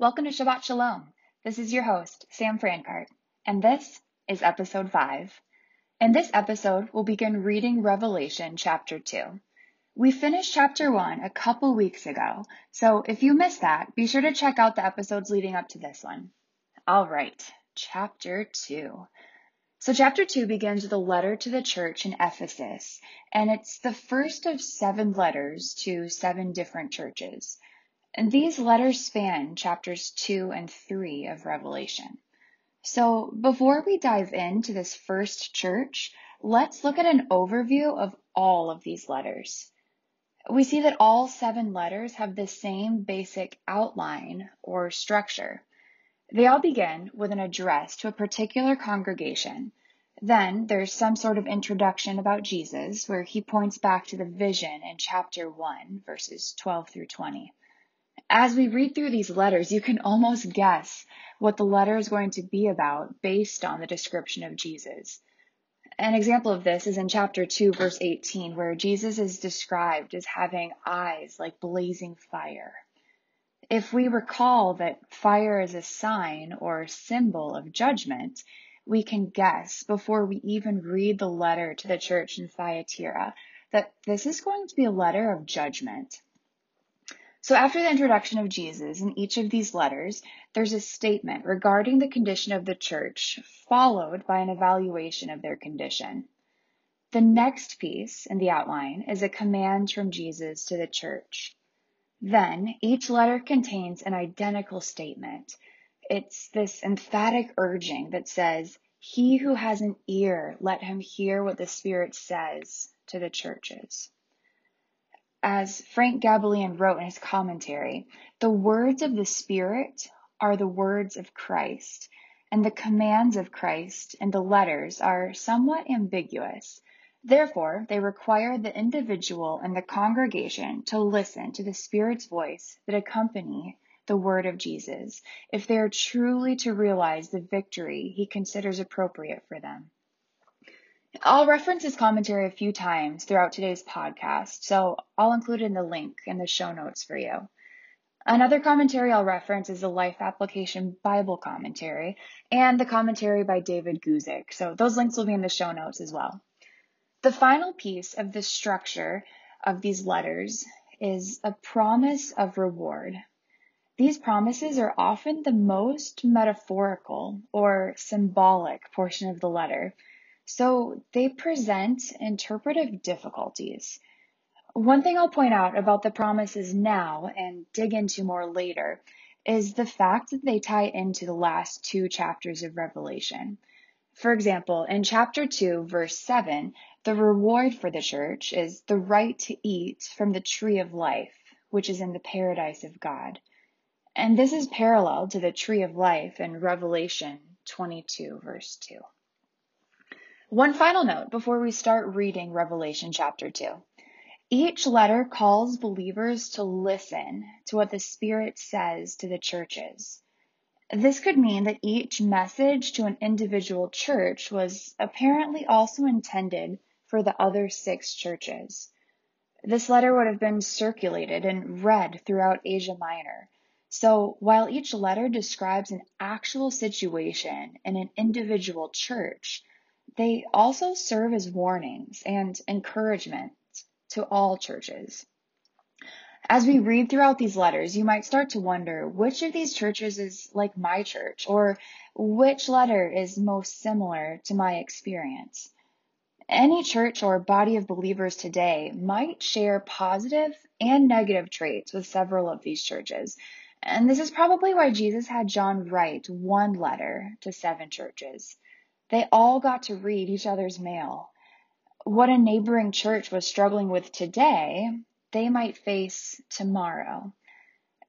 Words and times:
Welcome 0.00 0.24
to 0.24 0.30
Shabbat 0.30 0.62
Shalom. 0.62 1.12
This 1.44 1.58
is 1.58 1.74
your 1.74 1.82
host, 1.82 2.24
Sam 2.30 2.58
Francart, 2.58 3.08
and 3.44 3.62
this 3.62 4.00
is 4.26 4.40
episode 4.40 4.90
5. 4.90 5.40
In 6.00 6.12
this 6.12 6.30
episode, 6.32 6.88
we'll 6.90 7.04
begin 7.04 7.42
reading 7.42 7.82
Revelation 7.82 8.56
chapter 8.56 8.98
2. 8.98 9.38
We 9.94 10.10
finished 10.10 10.54
chapter 10.54 10.90
1 10.90 11.20
a 11.20 11.28
couple 11.28 11.74
weeks 11.74 12.06
ago, 12.06 12.46
so 12.70 13.04
if 13.06 13.22
you 13.22 13.34
missed 13.34 13.60
that, 13.60 13.94
be 13.94 14.06
sure 14.06 14.22
to 14.22 14.32
check 14.32 14.58
out 14.58 14.74
the 14.74 14.86
episodes 14.86 15.28
leading 15.28 15.54
up 15.54 15.68
to 15.68 15.78
this 15.78 16.02
one. 16.02 16.30
All 16.88 17.06
right, 17.06 17.52
chapter 17.74 18.48
2. 18.50 19.06
So, 19.80 19.92
chapter 19.92 20.24
2 20.24 20.46
begins 20.46 20.82
with 20.82 20.94
a 20.94 20.96
letter 20.96 21.36
to 21.36 21.50
the 21.50 21.60
church 21.60 22.06
in 22.06 22.16
Ephesus, 22.18 23.02
and 23.34 23.50
it's 23.50 23.80
the 23.80 23.92
first 23.92 24.46
of 24.46 24.62
seven 24.62 25.12
letters 25.12 25.74
to 25.80 26.08
seven 26.08 26.52
different 26.52 26.90
churches. 26.90 27.58
And 28.14 28.32
these 28.32 28.58
letters 28.58 29.04
span 29.04 29.54
chapters 29.54 30.10
2 30.10 30.50
and 30.50 30.68
3 30.68 31.28
of 31.28 31.46
Revelation. 31.46 32.18
So 32.82 33.32
before 33.40 33.84
we 33.86 33.98
dive 33.98 34.32
into 34.32 34.72
this 34.72 34.94
first 34.94 35.54
church, 35.54 36.12
let's 36.42 36.82
look 36.82 36.98
at 36.98 37.06
an 37.06 37.28
overview 37.28 37.96
of 37.96 38.16
all 38.34 38.70
of 38.70 38.82
these 38.82 39.08
letters. 39.08 39.70
We 40.50 40.64
see 40.64 40.80
that 40.80 40.96
all 40.98 41.28
seven 41.28 41.72
letters 41.72 42.14
have 42.14 42.34
the 42.34 42.46
same 42.46 43.02
basic 43.02 43.60
outline 43.68 44.50
or 44.62 44.90
structure. 44.90 45.62
They 46.32 46.46
all 46.46 46.60
begin 46.60 47.10
with 47.14 47.30
an 47.30 47.38
address 47.38 47.96
to 47.98 48.08
a 48.08 48.12
particular 48.12 48.74
congregation. 48.74 49.72
Then 50.20 50.66
there's 50.66 50.92
some 50.92 51.14
sort 51.14 51.38
of 51.38 51.46
introduction 51.46 52.18
about 52.18 52.42
Jesus 52.42 53.08
where 53.08 53.22
he 53.22 53.40
points 53.40 53.78
back 53.78 54.06
to 54.06 54.16
the 54.16 54.24
vision 54.24 54.82
in 54.82 54.96
chapter 54.96 55.48
1, 55.48 56.02
verses 56.04 56.54
12 56.58 56.88
through 56.88 57.06
20. 57.06 57.52
As 58.32 58.54
we 58.54 58.68
read 58.68 58.94
through 58.94 59.10
these 59.10 59.28
letters, 59.28 59.72
you 59.72 59.80
can 59.80 59.98
almost 59.98 60.52
guess 60.52 61.04
what 61.40 61.56
the 61.56 61.64
letter 61.64 61.96
is 61.96 62.08
going 62.08 62.30
to 62.30 62.44
be 62.44 62.68
about 62.68 63.20
based 63.22 63.64
on 63.64 63.80
the 63.80 63.88
description 63.88 64.44
of 64.44 64.54
Jesus. 64.54 65.20
An 65.98 66.14
example 66.14 66.52
of 66.52 66.62
this 66.62 66.86
is 66.86 66.96
in 66.96 67.08
chapter 67.08 67.44
2, 67.44 67.72
verse 67.72 67.98
18, 68.00 68.54
where 68.54 68.76
Jesus 68.76 69.18
is 69.18 69.40
described 69.40 70.14
as 70.14 70.26
having 70.26 70.70
eyes 70.86 71.38
like 71.40 71.58
blazing 71.58 72.14
fire. 72.30 72.72
If 73.68 73.92
we 73.92 74.06
recall 74.06 74.74
that 74.74 75.00
fire 75.12 75.60
is 75.60 75.74
a 75.74 75.82
sign 75.82 76.54
or 76.60 76.86
symbol 76.86 77.56
of 77.56 77.72
judgment, 77.72 78.44
we 78.86 79.02
can 79.02 79.30
guess 79.30 79.82
before 79.82 80.24
we 80.24 80.36
even 80.44 80.82
read 80.82 81.18
the 81.18 81.28
letter 81.28 81.74
to 81.74 81.88
the 81.88 81.98
church 81.98 82.38
in 82.38 82.46
Thyatira 82.46 83.34
that 83.72 83.92
this 84.06 84.24
is 84.24 84.40
going 84.40 84.68
to 84.68 84.76
be 84.76 84.84
a 84.84 84.92
letter 84.92 85.32
of 85.32 85.46
judgment. 85.46 86.14
So 87.42 87.54
after 87.54 87.80
the 87.80 87.90
introduction 87.90 88.38
of 88.38 88.50
Jesus 88.50 89.00
in 89.00 89.18
each 89.18 89.38
of 89.38 89.48
these 89.48 89.74
letters, 89.74 90.22
there's 90.52 90.74
a 90.74 90.80
statement 90.80 91.46
regarding 91.46 91.98
the 91.98 92.08
condition 92.08 92.52
of 92.52 92.66
the 92.66 92.74
church, 92.74 93.40
followed 93.66 94.26
by 94.26 94.40
an 94.40 94.50
evaluation 94.50 95.30
of 95.30 95.40
their 95.40 95.56
condition. 95.56 96.28
The 97.12 97.22
next 97.22 97.78
piece 97.78 98.26
in 98.26 98.38
the 98.38 98.50
outline 98.50 99.06
is 99.08 99.22
a 99.22 99.28
command 99.30 99.90
from 99.90 100.10
Jesus 100.10 100.66
to 100.66 100.76
the 100.76 100.86
church. 100.86 101.56
Then 102.20 102.74
each 102.82 103.08
letter 103.08 103.40
contains 103.40 104.02
an 104.02 104.12
identical 104.12 104.82
statement. 104.82 105.56
It's 106.10 106.50
this 106.50 106.82
emphatic 106.82 107.54
urging 107.56 108.10
that 108.10 108.28
says, 108.28 108.78
He 108.98 109.38
who 109.38 109.54
has 109.54 109.80
an 109.80 109.96
ear, 110.06 110.58
let 110.60 110.82
him 110.82 111.00
hear 111.00 111.42
what 111.42 111.56
the 111.56 111.66
Spirit 111.66 112.14
says 112.14 112.92
to 113.06 113.18
the 113.18 113.30
churches. 113.30 114.10
As 115.42 115.80
Frank 115.80 116.22
Gaebelein 116.22 116.78
wrote 116.78 116.98
in 116.98 117.06
his 117.06 117.18
commentary, 117.18 118.06
the 118.40 118.50
words 118.50 119.00
of 119.00 119.16
the 119.16 119.24
Spirit 119.24 120.06
are 120.38 120.54
the 120.54 120.66
words 120.66 121.16
of 121.16 121.32
Christ, 121.32 122.10
and 122.52 122.62
the 122.62 122.70
commands 122.70 123.38
of 123.38 123.50
Christ 123.50 124.14
in 124.20 124.30
the 124.30 124.42
letters 124.42 125.00
are 125.00 125.32
somewhat 125.32 125.88
ambiguous. 125.88 126.82
Therefore, 127.24 127.86
they 127.88 128.00
require 128.00 128.58
the 128.58 128.78
individual 128.78 129.60
and 129.60 129.74
the 129.74 129.80
congregation 129.80 130.82
to 130.84 130.98
listen 130.98 131.52
to 131.52 131.64
the 131.64 131.72
Spirit's 131.72 132.26
voice 132.26 132.78
that 132.84 132.94
accompany 132.94 133.78
the 134.06 134.18
word 134.18 134.44
of 134.44 134.58
Jesus 134.58 135.22
if 135.52 135.66
they 135.66 135.78
are 135.78 135.88
truly 135.88 136.56
to 136.56 136.74
realize 136.74 137.30
the 137.30 137.40
victory 137.40 138.12
he 138.14 138.26
considers 138.26 138.78
appropriate 138.78 139.42
for 139.48 139.58
them. 139.58 139.90
I'll 141.22 141.46
reference 141.46 141.82
this 141.82 141.96
commentary 141.96 142.46
a 142.46 142.50
few 142.50 142.72
times 142.72 143.24
throughout 143.24 143.52
today's 143.52 143.82
podcast, 143.82 144.62
so 144.62 144.96
I'll 145.18 145.32
include 145.32 145.60
it 145.60 145.64
in 145.64 145.74
the 145.74 145.82
link 145.82 146.18
in 146.24 146.38
the 146.38 146.46
show 146.46 146.72
notes 146.72 147.02
for 147.02 147.16
you. 147.16 147.48
Another 148.24 148.60
commentary 148.60 149.10
I'll 149.10 149.24
reference 149.24 149.68
is 149.70 149.80
the 149.80 149.90
Life 149.90 150.16
Application 150.20 150.96
Bible 151.02 151.36
Commentary 151.36 152.16
and 152.52 152.78
the 152.78 152.84
commentary 152.84 153.42
by 153.42 153.58
David 153.58 154.00
Guzik, 154.00 154.52
so 154.52 154.74
those 154.74 154.96
links 154.96 155.16
will 155.16 155.24
be 155.24 155.34
in 155.34 155.42
the 155.42 155.48
show 155.48 155.72
notes 155.72 156.00
as 156.00 156.12
well. 156.12 156.40
The 157.22 157.32
final 157.32 157.72
piece 157.72 158.14
of 158.14 158.32
the 158.32 158.42
structure 158.42 159.24
of 159.64 159.80
these 159.80 160.06
letters 160.06 160.64
is 161.00 161.40
a 161.42 161.52
promise 161.52 162.30
of 162.32 162.56
reward. 162.56 163.16
These 163.98 164.18
promises 164.18 164.78
are 164.78 164.94
often 164.96 165.42
the 165.42 165.52
most 165.52 166.24
metaphorical 166.24 167.42
or 167.52 167.94
symbolic 167.96 168.92
portion 168.92 169.28
of 169.28 169.40
the 169.40 169.50
letter 169.50 169.92
so 170.56 171.02
they 171.12 171.28
present 171.28 172.02
interpretive 172.18 173.02
difficulties. 173.02 174.00
One 174.74 175.02
thing 175.02 175.16
I'll 175.16 175.28
point 175.28 175.54
out 175.54 175.78
about 175.78 176.02
the 176.02 176.10
promises 176.10 176.74
now 176.74 177.30
and 177.36 177.70
dig 177.72 177.94
into 177.94 178.24
more 178.24 178.46
later 178.46 179.00
is 179.46 179.74
the 179.74 179.86
fact 179.86 180.30
that 180.30 180.44
they 180.44 180.58
tie 180.58 180.86
into 180.86 181.24
the 181.24 181.34
last 181.34 181.84
two 181.84 182.08
chapters 182.08 182.62
of 182.62 182.76
Revelation. 182.76 183.58
For 184.14 184.32
example, 184.32 184.84
in 184.84 185.02
chapter 185.02 185.46
2, 185.46 185.84
verse 185.84 186.18
7, 186.18 186.74
the 187.04 187.14
reward 187.14 187.74
for 187.74 187.90
the 187.90 188.02
church 188.02 188.52
is 188.52 188.82
the 188.82 188.98
right 188.98 189.38
to 189.40 189.56
eat 189.62 190.02
from 190.16 190.32
the 190.32 190.40
tree 190.40 190.80
of 190.80 190.92
life, 190.92 191.36
which 191.70 191.88
is 191.88 192.00
in 192.00 192.12
the 192.12 192.18
paradise 192.18 192.84
of 192.84 193.00
God. 193.00 193.40
And 194.16 194.36
this 194.36 194.52
is 194.52 194.66
parallel 194.66 195.28
to 195.28 195.40
the 195.40 195.52
tree 195.52 195.82
of 195.82 195.96
life 195.96 196.40
in 196.40 196.60
Revelation 196.60 197.38
22, 197.66 198.40
verse 198.42 198.76
2. 198.88 198.96
One 200.50 200.74
final 200.74 201.04
note 201.04 201.30
before 201.30 201.60
we 201.60 201.70
start 201.70 202.16
reading 202.16 202.50
Revelation 202.50 203.12
chapter 203.12 203.52
2. 203.52 203.68
Each 204.50 204.84
letter 204.84 205.24
calls 205.24 205.76
believers 205.76 206.48
to 206.50 206.64
listen 206.64 207.44
to 207.66 207.76
what 207.76 207.90
the 207.92 208.00
Spirit 208.00 208.58
says 208.58 209.14
to 209.18 209.28
the 209.28 209.38
churches. 209.38 210.20
This 210.92 211.20
could 211.20 211.38
mean 211.38 211.64
that 211.64 211.78
each 211.82 212.20
message 212.20 212.94
to 212.94 213.04
an 213.04 213.16
individual 213.20 213.90
church 213.90 214.50
was 214.50 214.92
apparently 214.98 215.66
also 215.66 216.04
intended 216.04 216.80
for 217.06 217.22
the 217.22 217.40
other 217.40 217.68
six 217.68 218.12
churches. 218.12 218.90
This 219.62 219.88
letter 219.88 220.12
would 220.12 220.26
have 220.26 220.40
been 220.40 220.62
circulated 220.62 221.44
and 221.44 221.84
read 221.84 222.22
throughout 222.26 222.58
Asia 222.64 222.96
Minor. 222.98 223.48
So 223.88 224.36
while 224.40 224.68
each 224.68 224.94
letter 224.94 225.28
describes 225.28 225.92
an 225.92 226.02
actual 226.18 226.72
situation 226.72 227.78
in 227.84 227.96
an 227.96 228.10
individual 228.16 228.88
church, 228.88 229.62
they 230.16 230.44
also 230.52 230.94
serve 230.94 231.32
as 231.34 231.50
warnings 231.50 232.22
and 232.26 232.58
encouragement 232.68 233.52
to 234.10 234.24
all 234.24 234.56
churches. 234.56 235.26
As 236.48 236.66
we 236.66 236.78
read 236.80 237.08
throughout 237.08 237.38
these 237.38 237.56
letters, 237.56 237.96
you 237.96 238.04
might 238.04 238.24
start 238.24 238.50
to 238.50 238.60
wonder 238.60 239.06
which 239.06 239.42
of 239.42 239.52
these 239.52 239.72
churches 239.72 240.18
is 240.18 240.50
like 240.52 240.76
my 240.76 241.02
church 241.02 241.46
or 241.48 241.78
which 242.14 242.68
letter 242.68 243.08
is 243.08 243.38
most 243.38 243.80
similar 243.80 244.40
to 244.44 244.54
my 244.54 244.76
experience. 244.76 245.70
Any 246.48 246.82
church 246.82 247.22
or 247.22 247.38
body 247.38 247.76
of 247.76 247.86
believers 247.86 248.34
today 248.34 248.90
might 248.92 249.42
share 249.42 249.78
positive 249.78 250.52
and 250.80 251.06
negative 251.06 251.50
traits 251.50 251.92
with 251.92 252.06
several 252.06 252.48
of 252.48 252.62
these 252.62 252.82
churches. 252.82 253.36
And 253.82 254.10
this 254.10 254.18
is 254.18 254.32
probably 254.32 254.74
why 254.74 254.90
Jesus 254.90 255.28
had 255.28 255.46
John 255.46 255.88
write 255.88 256.28
one 256.28 256.72
letter 256.72 257.30
to 257.42 257.52
seven 257.52 257.90
churches. 257.90 258.56
They 259.10 259.26
all 259.32 259.60
got 259.60 259.84
to 259.84 259.96
read 259.96 260.30
each 260.30 260.46
other's 260.46 260.78
mail. 260.78 261.30
What 262.04 262.28
a 262.28 262.38
neighboring 262.38 262.92
church 262.92 263.30
was 263.30 263.46
struggling 263.46 263.88
with 263.88 264.10
today, 264.12 264.88
they 265.32 265.48
might 265.48 265.76
face 265.76 266.40
tomorrow. 266.48 267.32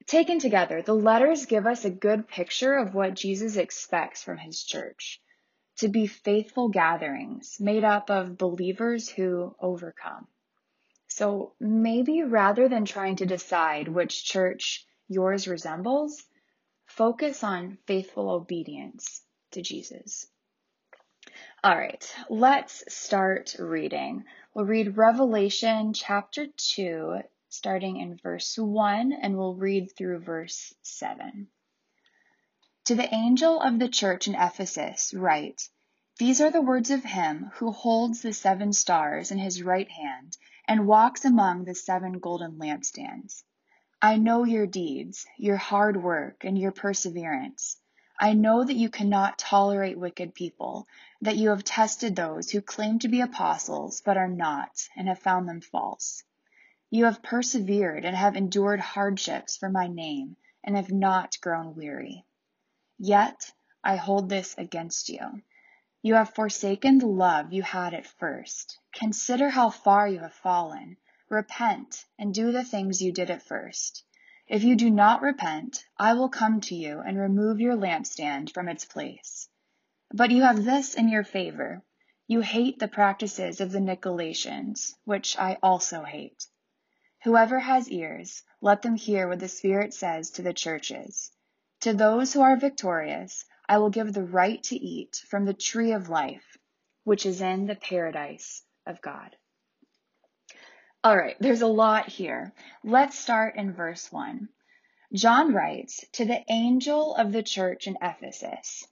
Taken 0.06 0.40
together, 0.40 0.82
the 0.82 0.96
letters 0.96 1.46
give 1.46 1.68
us 1.68 1.86
a 1.86 1.90
good 1.90 2.28
picture 2.28 2.76
of 2.76 2.94
what 2.94 3.16
Jesus 3.16 3.58
expects 3.58 4.24
from 4.24 4.38
his 4.38 4.64
church 4.64 5.22
to 5.78 5.88
be 5.88 6.08
faithful 6.08 6.70
gatherings 6.70 7.58
made 7.60 7.84
up 7.84 8.10
of 8.10 8.38
believers 8.38 9.10
who 9.10 9.56
overcome. 9.60 10.28
So 11.08 11.54
maybe 11.60 12.24
rather 12.24 12.70
than 12.70 12.86
trying 12.86 13.18
to 13.18 13.26
decide 13.26 13.88
which 13.88 14.24
church 14.24 14.86
yours 15.08 15.48
resembles, 15.48 16.24
focus 16.86 17.44
on 17.44 17.78
faithful 17.86 18.30
obedience 18.30 19.24
to 19.52 19.62
Jesus. 19.62 20.28
All 21.64 21.78
right, 21.78 22.04
let's 22.28 22.84
start 22.92 23.56
reading. 23.60 24.24
We'll 24.56 24.66
read 24.66 24.98
Revelation 24.98 25.94
chapter 25.94 26.48
2, 26.48 27.20
starting 27.50 27.98
in 27.98 28.18
verse 28.18 28.58
1, 28.58 29.14
and 29.14 29.38
we'll 29.38 29.54
read 29.54 29.96
through 29.96 30.22
verse 30.22 30.74
7. 30.82 31.50
To 32.86 32.96
the 32.96 33.14
angel 33.14 33.62
of 33.62 33.78
the 33.78 33.90
church 33.90 34.28
in 34.28 34.34
Ephesus, 34.34 35.14
write 35.14 35.70
These 36.18 36.42
are 36.42 36.50
the 36.50 36.64
words 36.64 36.90
of 36.90 37.04
him 37.04 37.52
who 37.58 37.72
holds 37.72 38.24
the 38.24 38.34
seven 38.34 38.74
stars 38.74 39.30
in 39.30 39.38
his 39.38 39.62
right 39.62 39.92
hand 39.92 40.38
and 40.68 40.88
walks 40.88 41.26
among 41.26 41.66
the 41.66 41.76
seven 41.76 42.18
golden 42.18 42.58
lampstands. 42.58 43.44
I 44.02 44.18
know 44.18 44.46
your 44.46 44.66
deeds, 44.66 45.28
your 45.38 45.58
hard 45.58 46.02
work, 46.02 46.44
and 46.44 46.58
your 46.58 46.72
perseverance. 46.72 47.78
I 48.24 48.34
know 48.34 48.64
that 48.64 48.76
you 48.76 48.92
cannot 48.92 49.40
tolerate 49.40 49.98
wicked 49.98 50.36
people, 50.36 50.88
that 51.22 51.38
you 51.38 51.50
have 51.50 51.64
tested 51.64 52.16
those 52.16 52.52
who 52.52 52.62
claim 52.62 53.00
to 53.00 53.08
be 53.08 53.20
apostles 53.20 54.04
but 54.06 54.16
are 54.16 54.28
not, 54.28 54.88
and 54.96 55.08
have 55.08 55.18
found 55.18 55.50
them 55.50 55.60
false. 55.60 56.24
You 56.92 57.06
have 57.06 57.24
persevered 57.24 58.06
and 58.06 58.16
have 58.16 58.36
endured 58.36 58.80
hardships 58.80 59.58
for 59.58 59.70
my 59.70 59.88
name, 59.88 60.36
and 60.64 60.76
have 60.76 60.92
not 60.92 61.42
grown 61.42 61.74
weary. 61.74 62.24
Yet 63.00 63.52
I 63.84 63.96
hold 63.96 64.30
this 64.30 64.54
against 64.56 65.10
you. 65.10 65.42
You 66.04 66.14
have 66.14 66.36
forsaken 66.36 67.00
the 67.00 67.08
love 67.08 67.52
you 67.52 67.64
had 67.64 67.96
at 67.96 68.06
first. 68.06 68.78
Consider 68.94 69.50
how 69.50 69.72
far 69.72 70.08
you 70.08 70.20
have 70.20 70.36
fallen. 70.36 70.98
Repent 71.28 72.06
and 72.20 72.36
do 72.36 72.52
the 72.52 72.64
things 72.64 73.02
you 73.02 73.12
did 73.12 73.32
at 73.32 73.42
first. 73.42 74.04
If 74.52 74.66
you 74.66 74.76
do 74.76 74.92
not 74.92 75.22
repent, 75.22 75.86
I 75.98 76.14
will 76.14 76.28
come 76.28 76.60
to 76.60 76.76
you 76.76 77.00
and 77.00 77.18
remove 77.18 77.62
your 77.62 77.78
lampstand 77.78 78.54
from 78.54 78.68
its 78.68 78.84
place. 78.84 79.48
But 80.14 80.30
you 80.30 80.42
have 80.44 80.66
this 80.66 80.94
in 80.94 81.08
your 81.08 81.24
favor. 81.24 81.82
You 82.28 82.42
hate 82.42 82.78
the 82.78 82.90
practices 82.90 83.62
of 83.62 83.72
the 83.72 83.80
Nicolaitans, 83.80 84.94
which 85.06 85.40
I 85.40 85.58
also 85.64 86.04
hate. 86.04 86.48
Whoever 87.24 87.60
has 87.60 87.90
ears, 87.90 88.44
let 88.60 88.82
them 88.82 88.98
hear 88.98 89.30
what 89.30 89.40
the 89.40 89.48
Spirit 89.48 89.94
says 89.94 90.32
to 90.32 90.42
the 90.42 90.54
churches. 90.54 91.32
To 91.80 91.94
those 91.94 92.34
who 92.34 92.42
are 92.42 92.58
victorious, 92.58 93.46
I 93.70 93.78
will 93.78 93.90
give 93.90 94.12
the 94.12 94.26
right 94.26 94.62
to 94.64 94.76
eat 94.76 95.24
from 95.30 95.46
the 95.46 95.54
tree 95.54 95.94
of 95.94 96.10
life, 96.10 96.58
which 97.06 97.26
is 97.26 97.40
in 97.40 97.68
the 97.68 97.76
paradise 97.76 98.64
of 98.86 99.02
God. 99.02 99.34
All 101.04 101.18
right, 101.18 101.36
there's 101.40 101.64
a 101.64 101.68
lot 101.68 102.10
here. 102.10 102.54
Let's 102.84 103.18
start 103.18 103.56
in 103.56 103.74
verse 103.74 104.12
1. 104.12 104.50
John 105.14 105.52
writes, 105.52 106.06
To 106.14 106.26
the 106.26 106.44
angel 106.48 107.16
of 107.16 107.32
the 107.32 107.42
church 107.42 107.88
in 107.88 107.98
Ephesus. 108.00 108.88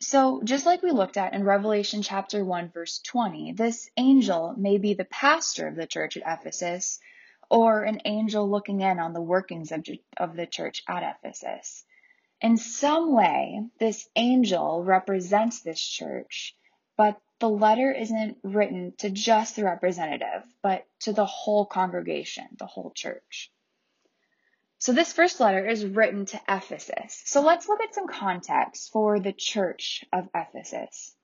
So, 0.00 0.40
just 0.42 0.64
like 0.64 0.82
we 0.82 0.92
looked 0.92 1.18
at 1.18 1.34
in 1.34 1.44
Revelation 1.44 2.00
chapter 2.00 2.42
1, 2.42 2.70
verse 2.70 3.00
20, 3.00 3.52
this 3.52 3.90
angel 3.98 4.54
may 4.56 4.78
be 4.78 4.94
the 4.94 5.04
pastor 5.04 5.68
of 5.68 5.76
the 5.76 5.86
church 5.86 6.16
at 6.16 6.40
Ephesus 6.40 6.98
or 7.50 7.84
an 7.84 8.00
angel 8.06 8.48
looking 8.48 8.80
in 8.80 8.98
on 8.98 9.12
the 9.12 9.20
workings 9.20 9.72
of, 9.72 9.86
of 10.16 10.34
the 10.34 10.46
church 10.46 10.82
at 10.88 11.02
Ephesus. 11.02 11.84
In 12.40 12.56
some 12.56 13.12
way, 13.12 13.60
this 13.78 14.08
angel 14.16 14.82
represents 14.82 15.60
this 15.60 15.82
church, 15.82 16.56
but 16.96 17.20
the 17.42 17.48
letter 17.48 17.90
isn't 17.90 18.38
written 18.44 18.92
to 18.98 19.10
just 19.10 19.56
the 19.56 19.64
representative, 19.64 20.44
but 20.62 20.86
to 21.00 21.12
the 21.12 21.26
whole 21.26 21.66
congregation, 21.66 22.46
the 22.56 22.66
whole 22.66 22.92
church. 22.94 23.50
So 24.78 24.92
this 24.92 25.12
first 25.12 25.40
letter 25.40 25.66
is 25.66 25.84
written 25.84 26.24
to 26.26 26.40
Ephesus. 26.48 27.20
So 27.24 27.40
let's 27.40 27.68
look 27.68 27.80
at 27.82 27.96
some 27.96 28.06
context 28.06 28.92
for 28.92 29.18
the 29.18 29.32
church 29.32 30.04
of 30.12 30.28
Ephesus. 30.32 31.16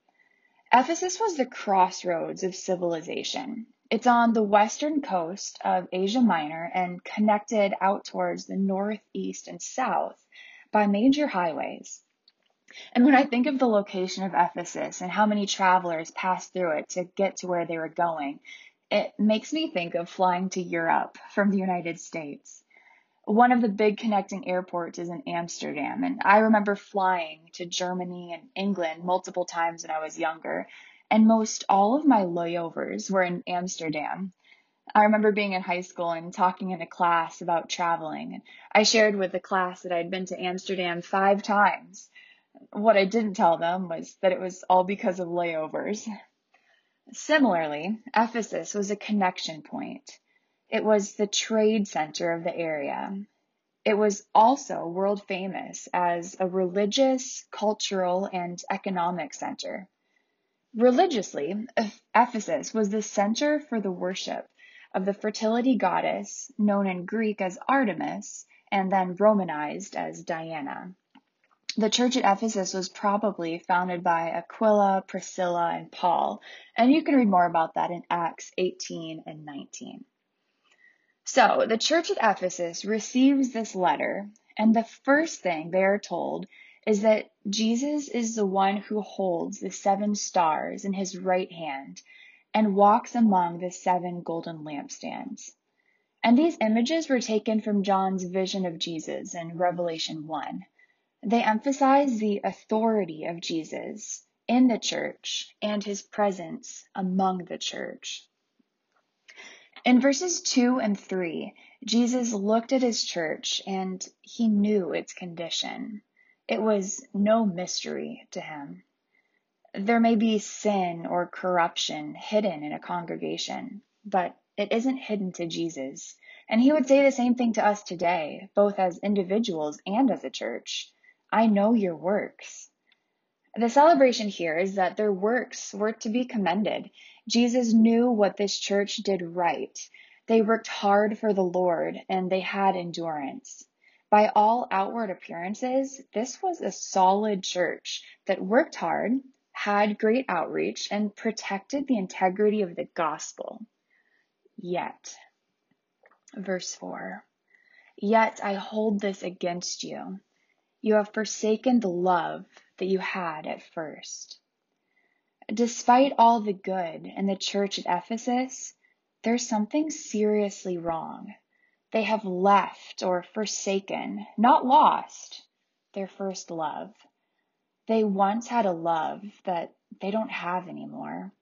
Ephesus 0.73 1.21
was 1.21 1.37
the 1.37 1.45
crossroads 1.45 2.43
of 2.43 2.53
civilization. 2.53 3.67
It's 3.89 4.05
on 4.05 4.33
the 4.33 4.43
western 4.43 5.01
coast 5.01 5.57
of 5.63 5.87
Asia 5.93 6.19
Minor 6.19 6.69
and 6.75 7.01
connected 7.01 7.73
out 7.79 8.03
towards 8.03 8.45
the 8.45 8.57
north, 8.57 8.99
east, 9.13 9.47
and 9.47 9.61
south 9.61 10.21
by 10.73 10.85
major 10.85 11.27
highways. 11.27 12.01
And 12.93 13.05
when 13.05 13.15
I 13.15 13.25
think 13.25 13.47
of 13.47 13.59
the 13.59 13.67
location 13.67 14.23
of 14.23 14.33
Ephesus 14.33 15.01
and 15.01 15.11
how 15.11 15.25
many 15.25 15.45
travelers 15.45 16.11
passed 16.11 16.53
through 16.53 16.77
it 16.77 16.89
to 16.89 17.03
get 17.03 17.37
to 17.37 17.47
where 17.47 17.65
they 17.65 17.77
were 17.77 17.89
going, 17.89 18.39
it 18.91 19.13
makes 19.19 19.53
me 19.53 19.71
think 19.71 19.95
of 19.95 20.09
flying 20.09 20.49
to 20.51 20.61
Europe 20.61 21.17
from 21.31 21.51
the 21.51 21.57
United 21.57 21.99
States. 21.99 22.63
One 23.25 23.51
of 23.51 23.61
the 23.61 23.69
big 23.69 23.97
connecting 23.97 24.47
airports 24.47 24.97
is 24.97 25.09
in 25.09 25.23
Amsterdam, 25.27 26.03
and 26.03 26.21
I 26.25 26.39
remember 26.39 26.75
flying 26.75 27.49
to 27.53 27.65
Germany 27.65 28.33
and 28.33 28.49
England 28.55 29.03
multiple 29.03 29.45
times 29.45 29.83
when 29.83 29.91
I 29.91 29.99
was 29.99 30.17
younger, 30.17 30.67
and 31.11 31.27
most 31.27 31.63
all 31.69 31.95
of 31.95 32.05
my 32.05 32.21
layovers 32.21 33.11
were 33.11 33.23
in 33.23 33.43
Amsterdam. 33.47 34.33
I 34.93 35.03
remember 35.03 35.31
being 35.31 35.53
in 35.53 35.61
high 35.61 35.81
school 35.81 36.11
and 36.11 36.33
talking 36.33 36.71
in 36.71 36.81
a 36.81 36.87
class 36.87 37.41
about 37.41 37.69
traveling. 37.69 38.33
And 38.33 38.41
I 38.71 38.83
shared 38.83 39.15
with 39.15 39.31
the 39.31 39.39
class 39.39 39.83
that 39.83 39.91
I'd 39.91 40.09
been 40.09 40.25
to 40.27 40.41
Amsterdam 40.41 41.03
five 41.03 41.43
times. 41.43 42.09
What 42.71 42.97
I 42.97 43.05
didn't 43.05 43.33
tell 43.33 43.57
them 43.57 43.89
was 43.89 44.15
that 44.21 44.31
it 44.31 44.39
was 44.39 44.63
all 44.69 44.83
because 44.83 45.19
of 45.19 45.27
layovers. 45.27 46.07
Similarly, 47.11 47.97
Ephesus 48.15 48.73
was 48.73 48.91
a 48.91 48.95
connection 48.95 49.63
point. 49.63 50.19
It 50.69 50.83
was 50.83 51.15
the 51.15 51.25
trade 51.25 51.87
center 51.87 52.31
of 52.31 52.43
the 52.43 52.55
area. 52.55 53.11
It 53.83 53.95
was 53.95 54.23
also 54.35 54.85
world 54.87 55.23
famous 55.27 55.87
as 55.93 56.35
a 56.39 56.47
religious, 56.47 57.45
cultural, 57.49 58.29
and 58.31 58.61
economic 58.69 59.33
center. 59.33 59.89
Religiously, 60.75 61.55
Ephesus 62.13 62.73
was 62.73 62.91
the 62.91 63.01
center 63.01 63.59
for 63.59 63.81
the 63.81 63.91
worship 63.91 64.47
of 64.93 65.05
the 65.05 65.13
fertility 65.13 65.75
goddess 65.75 66.51
known 66.59 66.85
in 66.85 67.05
Greek 67.05 67.41
as 67.41 67.57
Artemis 67.67 68.45
and 68.71 68.91
then 68.91 69.15
Romanized 69.15 69.95
as 69.95 70.23
Diana. 70.23 70.93
The 71.77 71.89
church 71.89 72.17
at 72.17 72.25
Ephesus 72.25 72.73
was 72.73 72.89
probably 72.89 73.59
founded 73.59 74.03
by 74.03 74.31
Aquila, 74.31 75.03
Priscilla, 75.07 75.71
and 75.75 75.91
Paul, 75.91 76.41
and 76.75 76.91
you 76.91 77.03
can 77.03 77.15
read 77.15 77.27
more 77.27 77.45
about 77.45 77.75
that 77.75 77.91
in 77.91 78.03
Acts 78.09 78.51
18 78.57 79.23
and 79.27 79.45
19. 79.45 80.03
So, 81.25 81.65
the 81.69 81.77
church 81.77 82.09
at 82.09 82.17
Ephesus 82.37 82.85
receives 82.85 83.53
this 83.53 83.75
letter, 83.75 84.29
and 84.57 84.75
the 84.75 84.83
first 84.83 85.41
thing 85.41 85.69
they 85.69 85.83
are 85.83 85.99
told 85.99 86.47
is 86.87 87.03
that 87.03 87.29
Jesus 87.47 88.07
is 88.07 88.33
the 88.33 88.47
one 88.47 88.77
who 88.77 89.01
holds 89.01 89.59
the 89.59 89.69
seven 89.69 90.15
stars 90.15 90.85
in 90.85 90.93
his 90.93 91.15
right 91.15 91.51
hand 91.51 92.01
and 92.51 92.75
walks 92.75 93.13
among 93.13 93.59
the 93.59 93.71
seven 93.71 94.23
golden 94.23 94.63
lampstands. 94.63 95.51
And 96.23 96.35
these 96.35 96.57
images 96.59 97.07
were 97.07 97.21
taken 97.21 97.61
from 97.61 97.83
John's 97.83 98.23
vision 98.23 98.65
of 98.65 98.79
Jesus 98.79 99.35
in 99.35 99.55
Revelation 99.55 100.25
1. 100.25 100.65
They 101.21 101.43
emphasize 101.43 102.17
the 102.17 102.39
authority 102.43 103.25
of 103.25 103.41
Jesus 103.41 104.25
in 104.47 104.67
the 104.67 104.79
church 104.79 105.53
and 105.61 105.83
his 105.83 106.01
presence 106.01 106.87
among 106.95 107.45
the 107.45 107.57
church. 107.57 108.25
In 109.85 109.99
verses 109.99 110.41
2 110.41 110.79
and 110.79 110.99
3, 110.99 111.53
Jesus 111.85 112.33
looked 112.33 112.71
at 112.71 112.81
his 112.81 113.03
church 113.03 113.61
and 113.67 114.05
he 114.21 114.47
knew 114.47 114.93
its 114.93 115.13
condition. 115.13 116.01
It 116.47 116.61
was 116.61 117.05
no 117.13 117.45
mystery 117.45 118.27
to 118.31 118.41
him. 118.41 118.83
There 119.73 119.99
may 119.99 120.15
be 120.15 120.39
sin 120.39 121.05
or 121.05 121.27
corruption 121.27 122.15
hidden 122.15 122.63
in 122.63 122.71
a 122.71 122.79
congregation, 122.79 123.81
but 124.03 124.35
it 124.57 124.71
isn't 124.71 124.97
hidden 124.97 125.31
to 125.33 125.47
Jesus. 125.47 126.15
And 126.49 126.59
he 126.61 126.71
would 126.71 126.87
say 126.87 127.03
the 127.03 127.11
same 127.11 127.35
thing 127.35 127.53
to 127.53 127.65
us 127.65 127.83
today, 127.83 128.49
both 128.55 128.79
as 128.79 128.97
individuals 128.99 129.79
and 129.85 130.09
as 130.09 130.23
a 130.23 130.29
church. 130.29 130.91
I 131.31 131.47
know 131.47 131.73
your 131.73 131.95
works. 131.95 132.69
The 133.55 133.69
celebration 133.69 134.29
here 134.29 134.57
is 134.57 134.75
that 134.75 134.97
their 134.97 135.11
works 135.11 135.73
were 135.73 135.93
to 135.93 136.09
be 136.09 136.25
commended. 136.25 136.89
Jesus 137.27 137.73
knew 137.73 138.09
what 138.11 138.37
this 138.37 138.57
church 138.57 138.97
did 138.97 139.21
right. 139.21 139.77
They 140.27 140.41
worked 140.41 140.67
hard 140.67 141.17
for 141.19 141.33
the 141.33 141.43
Lord 141.43 141.97
and 142.07 142.31
they 142.31 142.39
had 142.39 142.75
endurance. 142.75 143.63
By 144.09 144.31
all 144.35 144.67
outward 144.71 145.09
appearances, 145.11 146.01
this 146.13 146.41
was 146.41 146.61
a 146.61 146.71
solid 146.71 147.43
church 147.43 148.03
that 148.25 148.41
worked 148.41 148.75
hard, 148.75 149.13
had 149.51 149.99
great 149.99 150.25
outreach, 150.29 150.87
and 150.91 151.15
protected 151.15 151.85
the 151.87 151.97
integrity 151.97 152.63
of 152.63 152.75
the 152.75 152.85
gospel. 152.95 153.65
Yet, 154.57 155.15
verse 156.35 156.73
4 156.75 157.23
Yet 157.97 158.39
I 158.43 158.53
hold 158.53 158.99
this 158.99 159.21
against 159.21 159.83
you. 159.83 160.19
You 160.81 160.95
have 160.95 161.13
forsaken 161.13 161.79
the 161.79 161.89
love 161.89 162.45
that 162.77 162.85
you 162.85 162.99
had 162.99 163.45
at 163.45 163.61
first. 163.61 164.39
Despite 165.53 166.13
all 166.17 166.41
the 166.41 166.53
good 166.53 167.05
in 167.05 167.25
the 167.27 167.35
church 167.35 167.79
at 167.79 168.03
Ephesus, 168.03 168.73
there's 169.23 169.47
something 169.47 169.89
seriously 169.89 170.77
wrong. 170.77 171.33
They 171.91 172.03
have 172.03 172.23
left 172.23 173.03
or 173.03 173.23
forsaken, 173.23 174.25
not 174.37 174.65
lost, 174.65 175.43
their 175.93 176.07
first 176.07 176.51
love. 176.51 176.93
They 177.87 178.03
once 178.03 178.47
had 178.47 178.65
a 178.65 178.71
love 178.71 179.23
that 179.45 179.73
they 179.99 180.11
don't 180.11 180.31
have 180.31 180.67
anymore. 180.67 181.33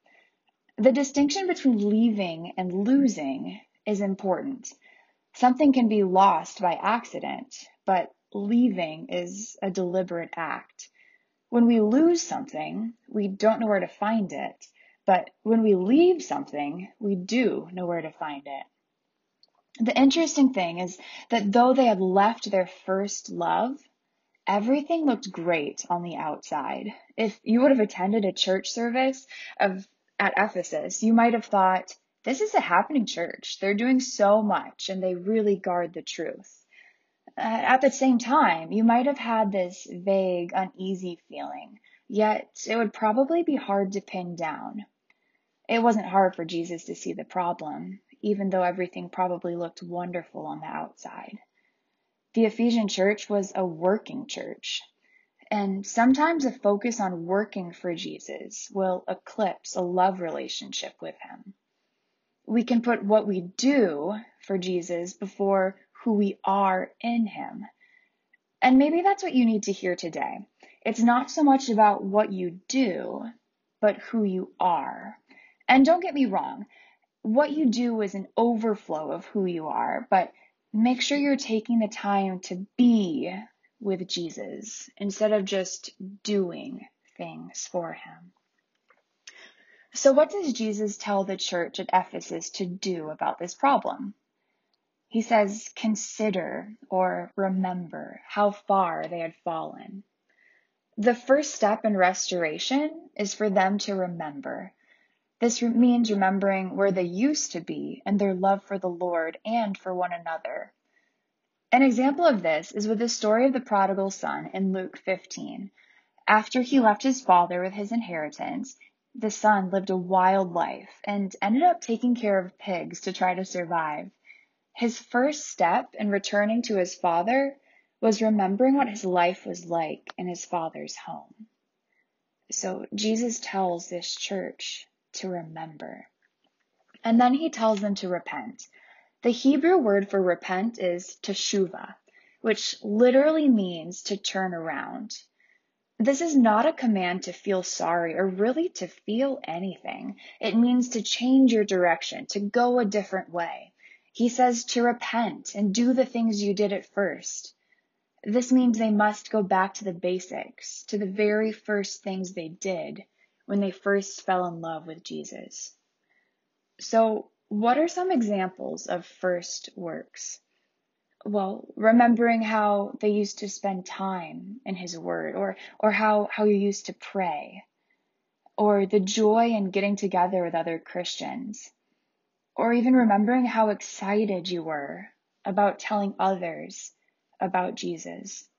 The 0.77 0.91
distinction 0.91 1.47
between 1.47 1.89
leaving 1.89 2.53
and 2.57 2.87
losing 2.87 3.59
is 3.85 3.99
important. 3.99 4.73
Something 5.33 5.73
can 5.73 5.89
be 5.89 6.03
lost 6.03 6.61
by 6.61 6.73
accident, 6.73 7.53
but 7.85 8.11
leaving 8.33 9.09
is 9.09 9.57
a 9.61 9.69
deliberate 9.69 10.33
act. 10.35 10.89
When 11.49 11.65
we 11.65 11.79
lose 11.79 12.21
something, 12.21 12.93
we 13.07 13.27
don't 13.27 13.59
know 13.59 13.67
where 13.67 13.79
to 13.79 13.87
find 13.87 14.31
it. 14.33 14.67
But 15.05 15.29
when 15.43 15.63
we 15.63 15.75
leave 15.75 16.21
something, 16.21 16.91
we 16.99 17.15
do 17.15 17.69
know 17.71 17.85
where 17.85 18.01
to 18.01 18.11
find 18.11 18.43
it. 18.45 18.65
The 19.79 19.97
interesting 19.97 20.53
thing 20.53 20.79
is 20.79 20.97
that 21.29 21.51
though 21.51 21.73
they 21.73 21.85
had 21.85 22.01
left 22.01 22.51
their 22.51 22.67
first 22.85 23.29
love, 23.29 23.77
everything 24.45 25.05
looked 25.05 25.31
great 25.31 25.85
on 25.89 26.03
the 26.03 26.15
outside. 26.15 26.93
If 27.15 27.39
you 27.43 27.61
would 27.61 27.71
have 27.71 27.79
attended 27.79 28.25
a 28.25 28.31
church 28.31 28.71
service 28.71 29.25
of 29.59 29.87
at 30.19 30.33
Ephesus, 30.35 31.03
you 31.03 31.13
might 31.13 31.33
have 31.33 31.45
thought, 31.45 31.93
this 32.23 32.41
is 32.41 32.53
a 32.53 32.59
happening 32.59 33.05
church. 33.05 33.59
They're 33.61 33.75
doing 33.75 33.99
so 33.99 34.41
much 34.41 34.89
and 34.89 35.01
they 35.01 35.15
really 35.15 35.55
guard 35.55 35.93
the 35.93 36.01
truth. 36.01 36.65
Uh, 37.35 37.41
at 37.41 37.81
the 37.81 37.91
same 37.91 38.19
time, 38.19 38.71
you 38.71 38.83
might 38.83 39.05
have 39.05 39.17
had 39.17 39.51
this 39.51 39.87
vague, 39.91 40.51
uneasy 40.53 41.19
feeling, 41.27 41.79
yet 42.07 42.49
it 42.67 42.75
would 42.75 42.93
probably 42.93 43.43
be 43.43 43.55
hard 43.55 43.91
to 43.91 44.01
pin 44.01 44.35
down. 44.35 44.85
It 45.67 45.83
wasn't 45.83 46.05
hard 46.05 46.35
for 46.35 46.45
Jesus 46.45 46.85
to 46.85 46.95
see 46.95 47.13
the 47.13 47.25
problem, 47.25 47.99
even 48.21 48.49
though 48.49 48.63
everything 48.63 49.09
probably 49.09 49.55
looked 49.55 49.83
wonderful 49.83 50.45
on 50.45 50.61
the 50.61 50.67
outside. 50.67 51.37
The 52.33 52.45
Ephesian 52.45 52.87
church 52.87 53.29
was 53.29 53.51
a 53.55 53.65
working 53.65 54.27
church, 54.27 54.81
and 55.51 55.85
sometimes 55.85 56.45
a 56.45 56.51
focus 56.51 56.99
on 56.99 57.25
working 57.25 57.73
for 57.73 57.93
Jesus 57.93 58.69
will 58.71 59.03
eclipse 59.07 59.75
a 59.75 59.81
love 59.81 60.21
relationship 60.21 60.93
with 61.01 61.15
him. 61.21 61.53
We 62.45 62.63
can 62.63 62.81
put 62.81 63.03
what 63.03 63.27
we 63.27 63.41
do 63.41 64.15
for 64.41 64.57
Jesus 64.57 65.13
before 65.13 65.77
who 66.07 66.13
we 66.13 66.39
are 66.45 66.89
in 67.01 67.25
him. 67.25 67.65
And 68.61 68.77
maybe 68.77 69.01
that's 69.01 69.21
what 69.21 69.33
you 69.33 69.43
need 69.43 69.63
to 69.63 69.73
hear 69.73 69.97
today. 69.97 70.39
It's 70.85 71.01
not 71.01 71.29
so 71.29 71.43
much 71.43 71.67
about 71.67 72.01
what 72.01 72.31
you 72.31 72.61
do, 72.69 73.25
but 73.81 73.97
who 73.97 74.23
you 74.23 74.53
are. 74.57 75.17
And 75.67 75.85
don't 75.85 75.99
get 75.99 76.13
me 76.13 76.25
wrong, 76.25 76.65
what 77.23 77.51
you 77.51 77.65
do 77.65 78.01
is 78.01 78.15
an 78.15 78.29
overflow 78.37 79.11
of 79.11 79.25
who 79.25 79.45
you 79.45 79.67
are, 79.67 80.07
but 80.09 80.31
make 80.71 81.01
sure 81.01 81.17
you're 81.17 81.35
taking 81.35 81.79
the 81.79 81.89
time 81.89 82.39
to 82.43 82.65
be 82.77 83.37
with 83.81 84.07
Jesus 84.07 84.89
instead 84.95 85.33
of 85.33 85.43
just 85.43 85.91
doing 86.23 86.87
things 87.17 87.67
for 87.69 87.91
him. 87.91 88.31
So, 89.93 90.13
what 90.13 90.29
does 90.29 90.53
Jesus 90.53 90.95
tell 90.95 91.25
the 91.25 91.35
church 91.35 91.81
at 91.81 91.89
Ephesus 91.91 92.51
to 92.51 92.65
do 92.65 93.09
about 93.09 93.39
this 93.39 93.55
problem? 93.55 94.13
He 95.07 95.21
says, 95.21 95.69
consider 95.75 96.73
or 96.89 97.31
remember 97.35 98.21
how 98.27 98.51
far 98.51 99.07
they 99.07 99.19
had 99.19 99.35
fallen. 99.43 100.03
The 100.97 101.15
first 101.15 101.55
step 101.55 101.85
in 101.85 101.95
restoration 101.95 103.09
is 103.15 103.33
for 103.33 103.49
them 103.49 103.77
to 103.79 103.95
remember 103.95 104.73
this 105.39 105.61
means 105.61 106.11
remembering 106.11 106.75
where 106.75 106.91
they 106.91 107.03
used 107.03 107.51
to 107.51 107.61
be 107.61 108.01
and 108.07 108.17
their 108.17 108.33
love 108.33 108.63
for 108.63 108.79
the 108.79 108.89
Lord 108.89 109.37
and 109.45 109.77
for 109.77 109.93
one 109.93 110.11
another. 110.11 110.73
An 111.71 111.83
example 111.83 112.25
of 112.25 112.41
this 112.41 112.71
is 112.71 112.87
with 112.87 112.97
the 112.97 113.07
story 113.07 113.45
of 113.45 113.53
the 113.53 113.59
prodigal 113.59 114.09
son 114.09 114.49
in 114.53 114.73
Luke 114.73 114.97
15. 114.97 115.69
After 116.27 116.61
he 116.61 116.79
left 116.79 117.03
his 117.03 117.21
father 117.21 117.61
with 117.61 117.73
his 117.73 117.91
inheritance, 117.91 118.77
the 119.13 119.29
son 119.29 119.69
lived 119.69 119.91
a 119.91 119.97
wild 119.97 120.53
life 120.53 121.01
and 121.03 121.35
ended 121.39 121.61
up 121.61 121.81
taking 121.81 122.15
care 122.15 122.39
of 122.39 122.57
pigs 122.57 123.01
to 123.01 123.13
try 123.13 123.35
to 123.35 123.45
survive. 123.45 124.09
His 124.77 124.99
first 124.99 125.47
step 125.47 125.95
in 125.97 126.11
returning 126.11 126.61
to 126.61 126.77
his 126.77 126.93
father 126.93 127.57
was 127.99 128.21
remembering 128.21 128.75
what 128.75 128.87
his 128.87 129.03
life 129.03 129.43
was 129.43 129.65
like 129.65 130.13
in 130.19 130.27
his 130.27 130.45
father's 130.45 130.95
home. 130.95 131.47
So 132.51 132.85
Jesus 132.93 133.39
tells 133.39 133.89
this 133.89 134.13
church 134.13 134.85
to 135.13 135.29
remember. 135.29 136.05
And 137.03 137.19
then 137.19 137.33
he 137.33 137.49
tells 137.49 137.81
them 137.81 137.95
to 137.95 138.07
repent. 138.07 138.67
The 139.23 139.31
Hebrew 139.31 139.79
word 139.79 140.11
for 140.11 140.21
repent 140.21 140.77
is 140.77 141.17
teshuva, 141.23 141.95
which 142.41 142.75
literally 142.83 143.49
means 143.49 144.03
to 144.03 144.15
turn 144.15 144.53
around. 144.53 145.17
This 145.97 146.21
is 146.21 146.35
not 146.35 146.67
a 146.67 146.71
command 146.71 147.23
to 147.23 147.33
feel 147.33 147.63
sorry 147.63 148.13
or 148.13 148.27
really 148.27 148.69
to 148.75 148.87
feel 148.87 149.39
anything. 149.43 150.17
It 150.39 150.55
means 150.55 150.89
to 150.89 151.01
change 151.01 151.51
your 151.51 151.65
direction, 151.65 152.27
to 152.27 152.39
go 152.39 152.77
a 152.77 152.85
different 152.85 153.31
way. 153.31 153.73
He 154.17 154.29
says 154.29 154.65
to 154.73 154.81
repent 154.81 155.53
and 155.53 155.75
do 155.75 155.93
the 155.93 156.03
things 156.03 156.41
you 156.41 156.55
did 156.55 156.73
at 156.73 156.87
first. 156.87 157.53
This 158.23 158.51
means 158.51 158.75
they 158.75 158.89
must 158.89 159.29
go 159.29 159.43
back 159.43 159.75
to 159.75 159.83
the 159.83 159.93
basics, 159.93 160.85
to 160.85 160.97
the 160.97 161.05
very 161.05 161.51
first 161.51 162.01
things 162.01 162.33
they 162.33 162.47
did 162.47 163.03
when 163.45 163.59
they 163.59 163.69
first 163.69 164.25
fell 164.25 164.47
in 164.47 164.59
love 164.59 164.87
with 164.87 165.03
Jesus. 165.03 165.75
So, 166.79 167.29
what 167.49 167.77
are 167.77 167.87
some 167.87 168.11
examples 168.11 168.87
of 168.87 169.05
first 169.05 169.69
works? 169.75 170.39
Well, 171.23 171.67
remembering 171.75 172.41
how 172.41 172.97
they 172.99 173.09
used 173.09 173.37
to 173.39 173.49
spend 173.49 173.85
time 173.85 174.61
in 174.65 174.75
his 174.75 174.97
word 174.97 175.35
or 175.35 175.57
or 175.77 175.91
how 175.91 176.27
how 176.31 176.45
you 176.45 176.55
used 176.55 176.87
to 176.87 176.93
pray 176.93 177.65
or 178.57 178.87
the 178.87 178.99
joy 178.99 179.49
in 179.49 179.69
getting 179.69 179.95
together 179.95 180.43
with 180.43 180.55
other 180.55 180.79
Christians 180.79 181.71
or 182.57 182.73
even 182.73 182.95
remembering 182.95 183.45
how 183.45 183.69
excited 183.69 184.49
you 184.49 184.63
were 184.63 185.07
about 185.45 185.79
telling 185.79 186.15
others 186.19 186.91
about 187.39 187.75
Jesus. 187.75 188.49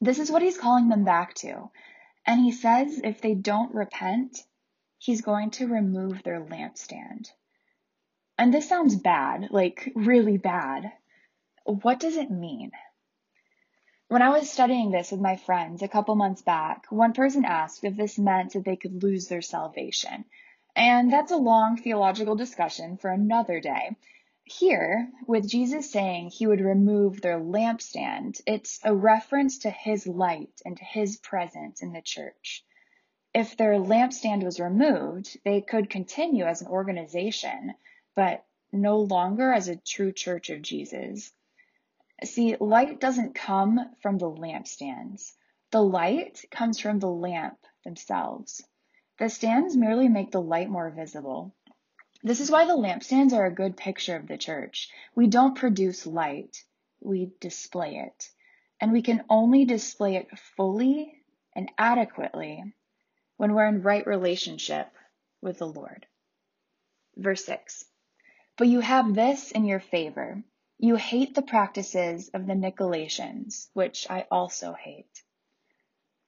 This 0.00 0.20
is 0.20 0.30
what 0.30 0.42
he's 0.42 0.58
calling 0.58 0.88
them 0.88 1.04
back 1.04 1.34
to. 1.34 1.70
And 2.24 2.40
he 2.40 2.52
says 2.52 3.00
if 3.02 3.20
they 3.20 3.34
don't 3.34 3.74
repent, 3.74 4.38
he's 4.98 5.20
going 5.20 5.50
to 5.50 5.66
remove 5.66 6.22
their 6.22 6.40
lampstand. 6.40 7.28
And 8.38 8.54
this 8.54 8.68
sounds 8.68 8.94
bad, 8.94 9.48
like 9.50 9.92
really 9.94 10.38
bad. 10.38 10.92
What 11.64 11.98
does 11.98 12.16
it 12.16 12.30
mean? 12.30 12.70
When 14.08 14.22
I 14.22 14.30
was 14.30 14.50
studying 14.50 14.90
this 14.90 15.10
with 15.10 15.20
my 15.20 15.36
friends 15.36 15.82
a 15.82 15.88
couple 15.88 16.14
months 16.14 16.42
back, 16.42 16.86
one 16.90 17.12
person 17.12 17.44
asked 17.44 17.82
if 17.82 17.96
this 17.96 18.18
meant 18.18 18.52
that 18.52 18.64
they 18.64 18.76
could 18.76 19.02
lose 19.02 19.26
their 19.26 19.42
salvation. 19.42 20.24
And 20.74 21.12
that's 21.12 21.30
a 21.30 21.36
long 21.36 21.76
theological 21.76 22.34
discussion 22.34 22.96
for 22.96 23.10
another 23.10 23.60
day. 23.60 23.96
Here, 24.44 25.10
with 25.26 25.48
Jesus 25.48 25.90
saying 25.90 26.30
he 26.30 26.46
would 26.46 26.60
remove 26.60 27.20
their 27.20 27.38
lampstand, 27.38 28.40
it's 28.46 28.80
a 28.82 28.94
reference 28.94 29.58
to 29.58 29.70
his 29.70 30.06
light 30.06 30.60
and 30.64 30.78
his 30.78 31.16
presence 31.18 31.82
in 31.82 31.92
the 31.92 32.02
church. 32.02 32.64
If 33.34 33.56
their 33.56 33.74
lampstand 33.78 34.42
was 34.42 34.60
removed, 34.60 35.38
they 35.44 35.60
could 35.60 35.88
continue 35.88 36.44
as 36.44 36.60
an 36.60 36.68
organization, 36.68 37.74
but 38.14 38.44
no 38.72 38.98
longer 38.98 39.52
as 39.52 39.68
a 39.68 39.76
true 39.76 40.12
church 40.12 40.50
of 40.50 40.62
Jesus. 40.62 41.32
See, 42.24 42.56
light 42.56 43.00
doesn't 43.00 43.34
come 43.34 43.94
from 44.00 44.18
the 44.18 44.30
lampstands. 44.30 45.32
The 45.70 45.82
light 45.82 46.44
comes 46.50 46.78
from 46.78 46.98
the 46.98 47.10
lamp 47.10 47.58
themselves. 47.84 48.62
The 49.22 49.28
stands 49.28 49.76
merely 49.76 50.08
make 50.08 50.32
the 50.32 50.42
light 50.42 50.68
more 50.68 50.90
visible. 50.90 51.54
This 52.24 52.40
is 52.40 52.50
why 52.50 52.64
the 52.64 52.76
lampstands 52.76 53.32
are 53.32 53.46
a 53.46 53.54
good 53.54 53.76
picture 53.76 54.16
of 54.16 54.26
the 54.26 54.36
church. 54.36 54.90
We 55.14 55.28
don't 55.28 55.54
produce 55.54 56.08
light, 56.08 56.64
we 56.98 57.30
display 57.38 57.98
it. 57.98 58.28
And 58.80 58.90
we 58.90 59.00
can 59.00 59.24
only 59.30 59.64
display 59.64 60.16
it 60.16 60.36
fully 60.56 61.22
and 61.54 61.70
adequately 61.78 62.64
when 63.36 63.54
we're 63.54 63.68
in 63.68 63.82
right 63.82 64.04
relationship 64.04 64.90
with 65.40 65.58
the 65.58 65.68
Lord. 65.68 66.04
Verse 67.14 67.44
6 67.44 67.84
But 68.58 68.66
you 68.66 68.80
have 68.80 69.14
this 69.14 69.52
in 69.52 69.66
your 69.66 69.78
favor. 69.78 70.42
You 70.78 70.96
hate 70.96 71.36
the 71.36 71.42
practices 71.42 72.28
of 72.30 72.48
the 72.48 72.54
Nicolaitans, 72.54 73.68
which 73.72 74.04
I 74.10 74.26
also 74.32 74.72
hate. 74.72 75.22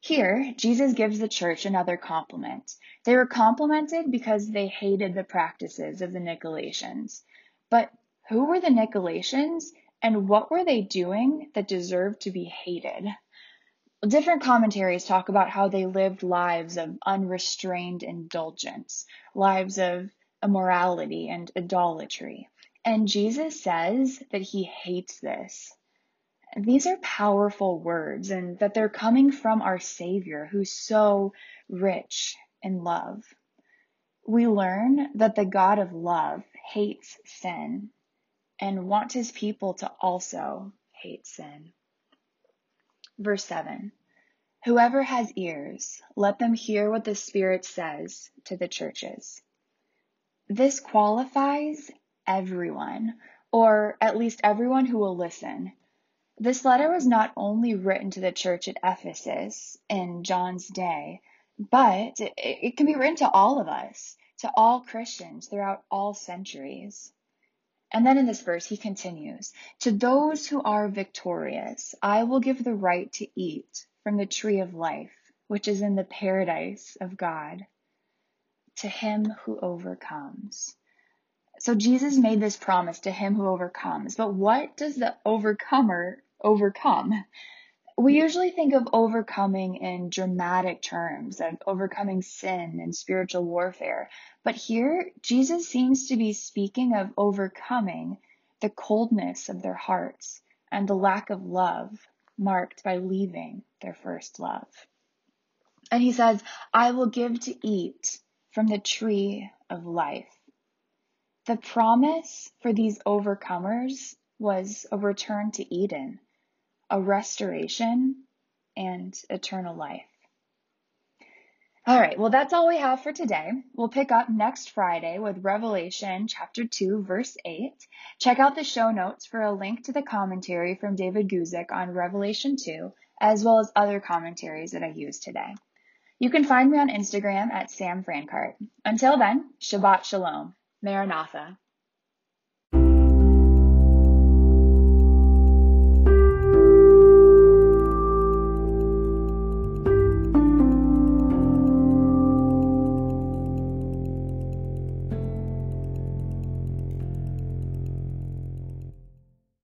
Here, 0.07 0.53
Jesus 0.59 0.93
gives 0.93 1.19
the 1.19 1.29
church 1.29 1.65
another 1.65 1.97
compliment. 1.97 2.77
They 3.07 3.17
were 3.17 3.25
complimented 3.25 4.11
because 4.11 4.51
they 4.51 4.67
hated 4.67 5.15
the 5.15 5.25
practices 5.25 6.03
of 6.03 6.13
the 6.13 6.19
Nicolaitans. 6.19 7.23
But 7.71 7.91
who 8.29 8.45
were 8.45 8.61
the 8.61 8.69
Nicolaitans 8.69 9.65
and 10.03 10.29
what 10.29 10.51
were 10.51 10.63
they 10.63 10.83
doing 10.83 11.51
that 11.55 11.69
deserved 11.69 12.21
to 12.21 12.31
be 12.31 12.45
hated? 12.45 13.07
Different 14.07 14.43
commentaries 14.43 15.07
talk 15.07 15.31
about 15.31 15.49
how 15.49 15.69
they 15.69 15.87
lived 15.87 16.23
lives 16.23 16.77
of 16.77 16.99
unrestrained 17.07 18.03
indulgence, 18.03 19.07
lives 19.35 19.79
of 19.79 20.11
immorality 20.43 21.31
and 21.31 21.51
idolatry. 21.57 22.51
And 22.85 23.09
Jesus 23.09 23.63
says 23.63 24.23
that 24.33 24.43
he 24.43 24.65
hates 24.65 25.19
this. 25.21 25.73
These 26.57 26.87
are 26.87 26.97
powerful 26.99 27.81
words 27.81 28.31
and 28.31 28.59
that 28.61 28.75
they're 28.75 28.89
coming 28.89 29.33
from 29.33 29.61
our 29.61 29.81
Savior 29.81 30.47
who's 30.47 30.71
so 30.71 31.33
rich 31.69 32.37
in 32.63 32.85
love. 32.85 33.25
We 34.27 34.47
learn 34.47 35.11
that 35.17 35.35
the 35.35 35.45
God 35.45 35.79
of 35.81 35.93
love 35.93 36.45
hates 36.73 37.19
sin 37.25 37.91
and 38.61 38.89
wants 38.89 39.15
his 39.15 39.33
people 39.33 39.75
to 39.75 39.91
also 40.01 40.73
hate 40.93 41.27
sin. 41.27 41.73
Verse 43.19 43.45
7 43.45 43.93
Whoever 44.65 45.03
has 45.03 45.33
ears, 45.33 46.01
let 46.17 46.39
them 46.39 46.55
hear 46.55 46.91
what 46.91 47.05
the 47.05 47.15
Spirit 47.15 47.65
says 47.65 48.31
to 48.45 48.57
the 48.57 48.69
churches. 48.69 49.43
This 50.49 50.81
qualifies 50.81 51.91
everyone, 52.27 53.19
or 53.53 53.97
at 54.01 54.17
least 54.17 54.41
everyone 54.43 54.87
who 54.87 54.99
will 54.99 55.17
listen. 55.17 55.73
This 56.39 56.65
letter 56.65 56.91
was 56.91 57.07
not 57.07 57.33
only 57.37 57.75
written 57.75 58.11
to 58.11 58.21
the 58.21 58.33
church 58.33 58.67
at 58.67 58.79
Ephesus 58.83 59.79
in 59.89 60.25
John's 60.25 60.67
day, 60.67 61.23
but 61.59 62.15
it, 62.19 62.77
can 62.77 62.87
be 62.87 62.97
written 62.97 63.17
to 63.17 63.31
all 63.31 63.61
of 63.61 63.69
us, 63.69 64.17
to 64.39 64.51
all 64.57 64.81
Christians 64.81 65.47
throughout 65.47 65.85
all 65.93 66.13
centuries. 66.13 67.13
And 67.93 68.05
then 68.05 68.19
in 68.19 68.27
this 68.27 68.43
verse, 68.43 68.67
he 68.67 68.77
continues, 68.77 69.53
To 69.81 69.93
those 69.93 70.49
who 70.49 70.61
are 70.61 70.89
victorious, 70.89 71.95
I 72.03 72.25
will 72.25 72.41
give 72.41 72.65
the 72.65 72.75
right 72.75 73.13
to 73.13 73.29
eat 73.41 73.87
from 74.03 74.17
the 74.17 74.27
tree 74.27 74.59
of 74.59 74.75
life, 74.75 75.15
which 75.47 75.69
is 75.69 75.83
in 75.83 75.95
the 75.95 76.03
paradise 76.03 76.97
of 77.01 77.17
God, 77.17 77.65
to 78.79 78.89
him 78.89 79.27
who 79.45 79.61
overcomes. 79.61 80.75
So 81.61 81.77
Jesus 81.77 82.17
made 82.17 82.41
this 82.41 82.57
promise 82.57 82.99
to 83.01 83.13
him 83.13 83.37
who 83.37 83.47
overcomes. 83.47 84.17
But 84.17 84.35
what 84.35 84.77
does 84.77 84.97
the 84.97 85.17
overcomer 85.25 86.24
overcome? 86.45 87.25
We 87.97 88.21
usually 88.21 88.51
think 88.51 88.75
of 88.75 88.89
overcoming 88.93 89.77
in 89.77 90.11
dramatic 90.11 90.83
terms, 90.83 91.41
of 91.41 91.63
overcoming 91.67 92.23
sin 92.23 92.81
and 92.81 92.95
spiritual 92.95 93.45
warfare. 93.45 94.11
But 94.45 94.57
here, 94.57 95.11
Jesus 95.23 95.69
seems 95.69 96.09
to 96.09 96.17
be 96.17 96.33
speaking 96.33 96.95
of 96.95 97.11
overcoming 97.17 98.19
the 98.61 98.71
coldness 98.71 99.49
of 99.49 99.63
their 99.63 99.75
hearts 99.75 100.41
and 100.73 100.89
the 100.89 100.95
lack 100.95 101.31
of 101.31 101.45
love 101.45 101.91
marked 102.37 102.83
by 102.83 102.97
leaving 102.97 103.63
their 103.81 103.95
first 103.95 104.41
love. 104.41 104.69
And 105.91 106.03
he 106.03 106.13
says, 106.13 106.43
I 106.73 106.91
will 106.91 107.07
give 107.07 107.41
to 107.41 107.67
eat 107.67 108.19
from 108.51 108.67
the 108.67 108.79
tree 108.79 109.51
of 109.71 109.87
life. 109.87 110.35
The 111.47 111.57
promise 111.57 112.51
for 112.61 112.73
these 112.73 112.99
overcomers 113.07 114.17
was 114.39 114.87
a 114.91 114.99
return 114.99 115.53
to 115.53 115.75
Eden, 115.75 116.19
a 116.95 117.01
restoration, 117.01 118.15
and 118.77 119.21
eternal 119.29 119.75
life. 119.75 120.07
All 121.89 121.99
right, 121.99 122.17
well, 122.17 122.31
that's 122.31 122.53
all 122.53 122.69
we 122.69 122.79
have 122.79 123.03
for 123.03 123.13
today. 123.13 123.51
We'll 123.75 123.89
pick 123.89 124.13
up 124.13 124.29
next 124.31 124.71
Friday 124.71 125.19
with 125.19 125.43
Revelation 125.43 126.29
chapter 126.29 126.65
2, 126.65 127.03
verse 127.03 127.37
8. 127.45 127.73
Check 128.21 128.39
out 128.39 128.55
the 128.55 128.63
show 128.63 128.93
notes 128.93 129.27
for 129.27 129.43
a 129.43 129.53
link 129.53 129.87
to 129.87 129.93
the 129.93 130.03
commentary 130.03 130.77
from 130.77 130.95
David 130.95 131.29
Guzik 131.29 131.73
on 131.73 131.91
Revelation 131.91 132.55
2, 132.57 132.93
as 133.21 133.43
well 133.43 133.59
as 133.59 133.73
other 133.75 133.99
commentaries 133.99 134.71
that 134.71 134.85
I 134.85 134.93
used 134.95 135.25
today. 135.25 135.53
You 136.21 136.31
can 136.31 136.45
find 136.45 136.71
me 136.71 136.79
on 136.79 136.91
Instagram 136.91 137.51
at 137.51 137.73
Sam 137.73 138.05
Francart. 138.05 138.55
Until 138.85 139.19
then, 139.19 139.51
Shabbat 139.61 140.05
Shalom. 140.05 140.55
Maranatha 140.81 141.59